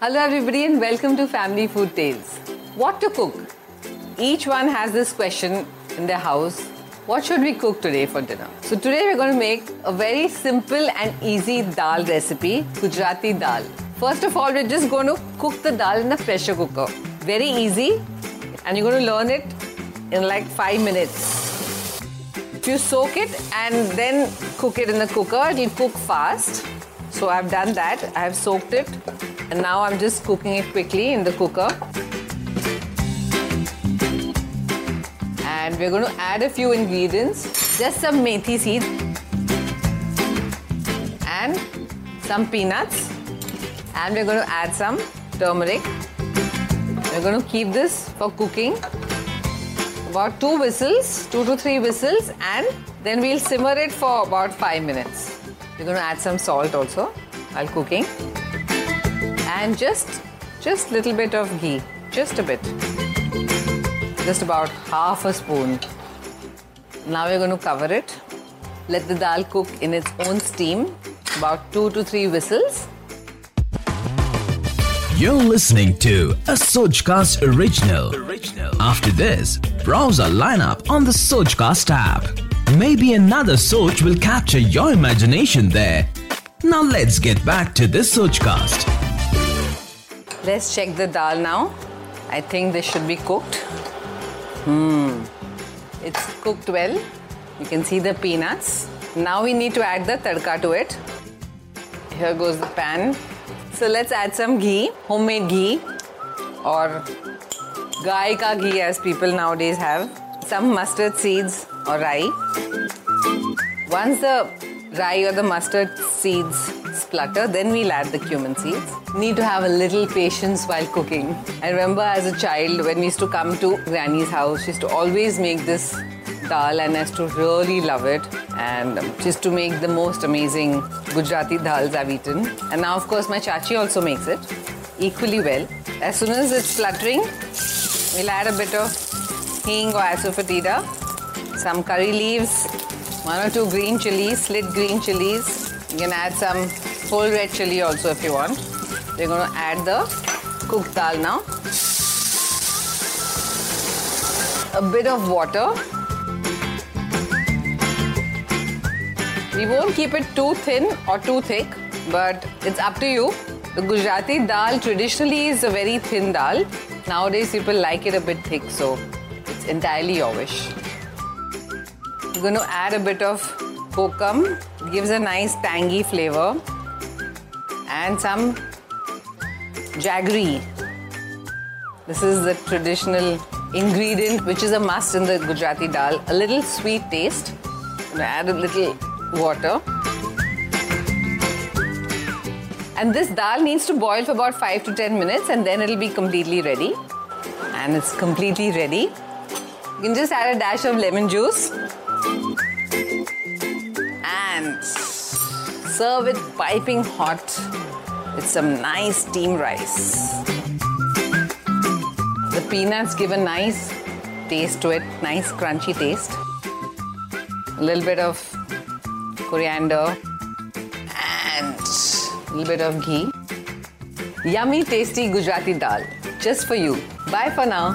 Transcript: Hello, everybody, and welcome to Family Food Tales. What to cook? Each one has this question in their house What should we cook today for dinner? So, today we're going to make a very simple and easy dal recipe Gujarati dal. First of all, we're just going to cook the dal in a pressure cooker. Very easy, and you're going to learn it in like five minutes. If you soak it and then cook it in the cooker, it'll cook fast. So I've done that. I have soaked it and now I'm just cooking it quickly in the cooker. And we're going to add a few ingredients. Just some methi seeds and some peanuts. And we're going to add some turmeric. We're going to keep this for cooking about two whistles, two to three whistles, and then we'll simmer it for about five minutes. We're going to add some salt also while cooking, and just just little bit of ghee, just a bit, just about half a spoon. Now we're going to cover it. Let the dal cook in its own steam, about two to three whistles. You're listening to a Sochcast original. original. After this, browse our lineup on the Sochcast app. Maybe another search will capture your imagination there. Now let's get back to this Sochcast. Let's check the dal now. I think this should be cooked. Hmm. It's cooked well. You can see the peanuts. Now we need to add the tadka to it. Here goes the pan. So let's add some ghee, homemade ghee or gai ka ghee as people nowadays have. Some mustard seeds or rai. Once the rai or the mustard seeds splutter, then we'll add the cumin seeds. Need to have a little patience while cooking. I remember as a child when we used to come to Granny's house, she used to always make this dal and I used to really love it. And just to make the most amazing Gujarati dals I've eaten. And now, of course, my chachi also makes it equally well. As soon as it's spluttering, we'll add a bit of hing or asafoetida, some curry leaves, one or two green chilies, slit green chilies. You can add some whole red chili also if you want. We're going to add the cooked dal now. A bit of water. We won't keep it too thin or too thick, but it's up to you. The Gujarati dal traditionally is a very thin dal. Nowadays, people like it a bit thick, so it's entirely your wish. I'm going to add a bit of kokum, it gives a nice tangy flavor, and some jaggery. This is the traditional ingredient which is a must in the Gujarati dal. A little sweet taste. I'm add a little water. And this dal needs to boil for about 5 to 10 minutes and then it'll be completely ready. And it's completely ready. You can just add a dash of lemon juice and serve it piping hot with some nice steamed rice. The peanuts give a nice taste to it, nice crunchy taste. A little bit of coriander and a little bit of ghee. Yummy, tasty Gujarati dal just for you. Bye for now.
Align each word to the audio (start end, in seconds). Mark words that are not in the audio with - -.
Hello, 0.00 0.18
everybody, 0.18 0.64
and 0.64 0.80
welcome 0.80 1.16
to 1.16 1.24
Family 1.28 1.68
Food 1.68 1.94
Tales. 1.94 2.38
What 2.74 3.00
to 3.00 3.10
cook? 3.10 3.32
Each 4.18 4.44
one 4.44 4.66
has 4.66 4.90
this 4.90 5.12
question 5.12 5.64
in 5.96 6.08
their 6.08 6.18
house 6.18 6.60
What 7.06 7.24
should 7.24 7.40
we 7.42 7.54
cook 7.54 7.80
today 7.80 8.04
for 8.06 8.20
dinner? 8.20 8.48
So, 8.62 8.74
today 8.74 9.02
we're 9.04 9.16
going 9.16 9.32
to 9.32 9.38
make 9.38 9.62
a 9.84 9.92
very 9.92 10.26
simple 10.26 10.90
and 10.90 11.14
easy 11.22 11.62
dal 11.62 12.04
recipe 12.04 12.66
Gujarati 12.80 13.34
dal. 13.34 13.62
First 14.00 14.24
of 14.24 14.36
all, 14.36 14.52
we're 14.52 14.66
just 14.66 14.90
going 14.90 15.06
to 15.06 15.16
cook 15.38 15.62
the 15.62 15.70
dal 15.70 16.00
in 16.00 16.10
a 16.10 16.16
pressure 16.16 16.56
cooker. 16.56 16.86
Very 17.20 17.48
easy, 17.48 18.02
and 18.66 18.76
you're 18.76 18.90
going 18.90 19.04
to 19.04 19.12
learn 19.12 19.30
it 19.30 19.46
in 20.10 20.26
like 20.26 20.44
five 20.44 20.80
minutes. 20.80 22.00
If 22.52 22.66
you 22.66 22.78
soak 22.78 23.16
it 23.16 23.40
and 23.54 23.92
then 23.92 24.28
cook 24.58 24.78
it 24.78 24.90
in 24.90 24.98
the 24.98 25.06
cooker, 25.06 25.50
it'll 25.50 25.70
cook 25.70 25.92
fast. 25.92 26.66
So 27.14 27.28
I've 27.28 27.48
done 27.48 27.72
that. 27.74 28.02
I 28.16 28.20
have 28.20 28.34
soaked 28.34 28.72
it 28.72 28.88
and 29.50 29.62
now 29.62 29.82
I'm 29.82 30.00
just 30.00 30.24
cooking 30.24 30.56
it 30.56 30.70
quickly 30.72 31.12
in 31.12 31.22
the 31.22 31.32
cooker. 31.32 31.68
And 35.44 35.78
we're 35.78 35.90
going 35.90 36.04
to 36.04 36.20
add 36.20 36.42
a 36.42 36.50
few 36.50 36.72
ingredients. 36.72 37.78
Just 37.78 38.00
some 38.00 38.16
methi 38.16 38.58
seeds 38.58 38.84
and 41.24 41.60
some 42.22 42.50
peanuts. 42.50 43.08
And 43.94 44.14
we're 44.14 44.24
going 44.24 44.44
to 44.44 44.50
add 44.50 44.74
some 44.74 44.98
turmeric. 45.38 45.82
We're 46.18 47.22
going 47.22 47.40
to 47.40 47.48
keep 47.48 47.72
this 47.72 48.08
for 48.18 48.32
cooking 48.32 48.76
about 50.10 50.40
two 50.40 50.58
whistles, 50.58 51.28
two 51.28 51.44
to 51.44 51.56
three 51.56 51.78
whistles, 51.78 52.32
and 52.40 52.66
then 53.04 53.20
we'll 53.20 53.38
simmer 53.38 53.78
it 53.78 53.92
for 53.92 54.26
about 54.26 54.52
five 54.52 54.82
minutes. 54.82 55.43
We're 55.78 55.86
going 55.86 55.96
to 55.96 56.02
add 56.02 56.18
some 56.20 56.38
salt 56.38 56.74
also 56.74 57.06
while 57.52 57.66
cooking, 57.66 58.04
and 59.54 59.76
just 59.76 60.22
just 60.60 60.92
little 60.92 61.12
bit 61.12 61.34
of 61.34 61.50
ghee, 61.60 61.82
just 62.12 62.38
a 62.38 62.44
bit, 62.44 62.62
just 64.24 64.42
about 64.42 64.68
half 64.92 65.24
a 65.24 65.32
spoon. 65.32 65.80
Now 67.06 67.26
we're 67.26 67.38
going 67.38 67.50
to 67.50 67.58
cover 67.58 67.92
it. 67.92 68.16
Let 68.88 69.08
the 69.08 69.16
dal 69.16 69.42
cook 69.42 69.66
in 69.82 69.94
its 69.94 70.10
own 70.20 70.38
steam, 70.38 70.94
about 71.38 71.72
two 71.72 71.90
to 71.90 72.04
three 72.04 72.28
whistles. 72.28 72.86
You're 75.16 75.32
listening 75.34 75.96
to 75.98 76.36
a 76.46 76.54
Sochcast 76.54 77.42
original. 77.42 78.14
original. 78.14 78.80
After 78.80 79.10
this, 79.10 79.58
browse 79.84 80.20
our 80.20 80.30
lineup 80.30 80.88
on 80.88 81.04
the 81.04 81.12
Sochcast 81.12 81.90
app. 81.90 82.53
Maybe 82.72 83.12
another 83.12 83.56
search 83.56 84.02
will 84.02 84.16
capture 84.16 84.58
your 84.58 84.92
imagination 84.92 85.68
there. 85.68 86.08
Now 86.64 86.82
let's 86.82 87.18
get 87.20 87.44
back 87.44 87.72
to 87.74 87.86
this 87.86 88.16
Sochcast. 88.16 88.88
Let's 90.44 90.74
check 90.74 90.96
the 90.96 91.06
dal 91.06 91.38
now. 91.38 91.72
I 92.30 92.40
think 92.40 92.72
this 92.72 92.84
should 92.84 93.06
be 93.06 93.16
cooked. 93.16 93.56
Hmm. 94.64 95.22
It's 96.02 96.26
cooked 96.40 96.68
well. 96.68 97.00
You 97.60 97.66
can 97.66 97.84
see 97.84 98.00
the 98.00 98.14
peanuts. 98.14 98.88
Now 99.14 99.44
we 99.44 99.52
need 99.52 99.74
to 99.74 99.86
add 99.86 100.06
the 100.06 100.16
tadka 100.16 100.60
to 100.62 100.72
it. 100.72 100.98
Here 102.18 102.34
goes 102.34 102.58
the 102.58 102.66
pan. 102.66 103.14
So 103.74 103.86
let's 103.86 104.10
add 104.10 104.34
some 104.34 104.58
ghee, 104.58 104.90
homemade 105.06 105.48
ghee 105.48 105.80
or 106.64 107.04
gai 108.04 108.34
ka 108.34 108.56
ghee 108.56 108.80
as 108.80 108.98
people 108.98 109.30
nowadays 109.30 109.76
have. 109.76 110.10
Some 110.44 110.74
mustard 110.74 111.16
seeds 111.16 111.66
or 111.86 111.98
rai. 111.98 112.30
Once 113.90 114.20
the 114.20 114.48
rai 114.98 115.24
or 115.24 115.32
the 115.32 115.42
mustard 115.42 115.96
seeds 115.98 116.56
splutter, 116.94 117.46
then 117.46 117.70
we'll 117.70 117.92
add 117.92 118.06
the 118.06 118.18
cumin 118.18 118.56
seeds. 118.56 118.92
Need 119.14 119.36
to 119.36 119.44
have 119.44 119.64
a 119.64 119.68
little 119.68 120.06
patience 120.06 120.64
while 120.66 120.86
cooking. 120.86 121.34
I 121.62 121.70
remember 121.70 122.02
as 122.02 122.26
a 122.26 122.36
child 122.38 122.84
when 122.84 122.98
we 122.98 123.06
used 123.06 123.18
to 123.20 123.28
come 123.28 123.56
to 123.58 123.76
Granny's 123.84 124.30
house, 124.30 124.62
she 124.62 124.68
used 124.68 124.80
to 124.82 124.88
always 124.88 125.38
make 125.38 125.64
this 125.64 125.96
dal 126.48 126.80
and 126.80 126.96
I 126.96 127.00
used 127.00 127.16
to 127.16 127.26
really 127.28 127.80
love 127.80 128.04
it. 128.04 128.22
And 128.56 128.98
just 129.20 129.42
to 129.44 129.50
make 129.50 129.80
the 129.80 129.88
most 129.88 130.24
amazing 130.24 130.80
Gujarati 131.12 131.58
dals 131.58 131.94
I've 131.94 132.10
eaten. 132.10 132.46
And 132.72 132.82
now, 132.82 132.96
of 132.96 133.06
course, 133.08 133.28
my 133.28 133.40
chachi 133.40 133.78
also 133.78 134.00
makes 134.00 134.26
it 134.26 134.40
equally 134.98 135.40
well. 135.40 135.66
As 136.00 136.16
soon 136.16 136.30
as 136.30 136.52
it's 136.52 136.66
spluttering, 136.66 137.20
we'll 138.14 138.30
add 138.30 138.46
a 138.46 138.56
bit 138.56 138.74
of 138.74 138.92
hing 139.64 139.88
or 139.88 140.00
asafoetida, 140.00 140.84
some 141.58 141.82
curry 141.82 142.12
leaves, 142.12 142.66
one 143.24 143.46
or 143.46 143.50
two 143.50 143.68
green 143.70 143.98
chilies, 143.98 144.46
slit 144.46 144.66
green 144.66 145.00
chilies. 145.00 145.72
You 145.92 145.98
can 145.98 146.12
add 146.12 146.34
some 146.34 146.68
whole 147.08 147.30
red 147.30 147.50
chili 147.52 147.82
also 147.82 148.10
if 148.10 148.22
you 148.22 148.32
want. 148.32 148.58
We're 149.16 149.28
going 149.28 149.48
to 149.48 149.56
add 149.56 149.84
the 149.84 149.98
cooked 150.68 150.94
dal 150.94 151.18
now. 151.18 151.40
A 154.76 154.82
bit 154.90 155.06
of 155.06 155.28
water. 155.30 155.72
We 159.56 159.66
won't 159.66 159.94
keep 159.94 160.14
it 160.14 160.26
too 160.34 160.54
thin 160.54 160.96
or 161.08 161.18
too 161.18 161.40
thick, 161.40 161.68
but 162.10 162.44
it's 162.62 162.80
up 162.80 162.98
to 162.98 163.06
you. 163.06 163.32
The 163.76 163.82
Gujarati 163.82 164.46
dal 164.46 164.80
traditionally 164.80 165.46
is 165.48 165.64
a 165.64 165.70
very 165.70 165.98
thin 165.98 166.32
dal. 166.32 166.64
Nowadays, 167.06 167.52
people 167.52 167.74
like 167.74 168.06
it 168.06 168.14
a 168.14 168.20
bit 168.20 168.38
thick, 168.44 168.62
so 168.68 168.98
it's 169.46 169.66
entirely 169.66 170.16
your 170.16 170.34
wish. 170.34 170.68
I'm 172.34 172.40
going 172.40 172.54
to 172.54 172.68
add 172.68 172.94
a 172.94 172.98
bit 172.98 173.22
of 173.22 173.40
kokum, 173.92 174.60
it 174.80 174.92
gives 174.92 175.10
a 175.10 175.20
nice 175.20 175.54
tangy 175.62 176.02
flavor, 176.02 176.60
and 177.88 178.20
some 178.20 178.56
jaggery. 180.06 180.60
This 182.08 182.24
is 182.24 182.44
the 182.44 182.54
traditional 182.68 183.38
ingredient 183.72 184.44
which 184.46 184.64
is 184.64 184.72
a 184.72 184.80
must 184.80 185.14
in 185.14 185.24
the 185.24 185.38
Gujarati 185.38 185.86
dal. 185.86 186.20
A 186.26 186.34
little 186.34 186.60
sweet 186.60 187.08
taste. 187.08 187.54
I'm 188.12 188.20
add 188.20 188.48
a 188.48 188.52
little 188.52 188.96
water. 189.34 189.80
And 192.96 193.14
this 193.14 193.28
dal 193.28 193.62
needs 193.62 193.86
to 193.86 193.94
boil 193.94 194.24
for 194.24 194.32
about 194.32 194.54
5 194.54 194.82
to 194.84 194.94
10 194.94 195.18
minutes 195.20 195.50
and 195.50 195.64
then 195.64 195.80
it'll 195.80 195.96
be 195.96 196.08
completely 196.08 196.62
ready. 196.62 196.94
And 197.74 197.94
it's 197.94 198.12
completely 198.16 198.72
ready. 198.72 199.02
You 199.02 200.02
can 200.02 200.14
just 200.16 200.32
add 200.32 200.56
a 200.56 200.58
dash 200.58 200.84
of 200.84 200.96
lemon 200.96 201.28
juice 201.28 201.70
and 204.24 204.84
serve 204.84 206.26
it 206.26 206.36
piping 206.56 207.04
hot 207.04 207.44
with 208.34 208.46
some 208.46 208.80
nice 208.80 209.18
steamed 209.26 209.60
rice. 209.60 210.42
The 212.54 212.66
peanuts 212.70 213.14
give 213.14 213.32
a 213.32 213.36
nice 213.36 213.92
taste 214.48 214.82
to 214.82 214.90
it, 214.90 215.02
nice 215.22 215.52
crunchy 215.52 215.94
taste. 215.94 216.32
A 217.78 217.82
little 217.82 218.04
bit 218.04 218.18
of 218.18 218.38
coriander 219.48 220.16
and 221.56 221.76
a 221.76 222.54
little 222.54 222.64
bit 222.64 222.80
of 222.80 223.04
ghee. 223.04 223.30
Yummy, 224.44 224.84
tasty 224.84 225.28
Gujarati 225.28 225.74
dal 225.74 226.02
just 226.40 226.66
for 226.66 226.74
you. 226.74 226.98
Bye 227.30 227.50
for 227.54 227.66
now. 227.66 227.94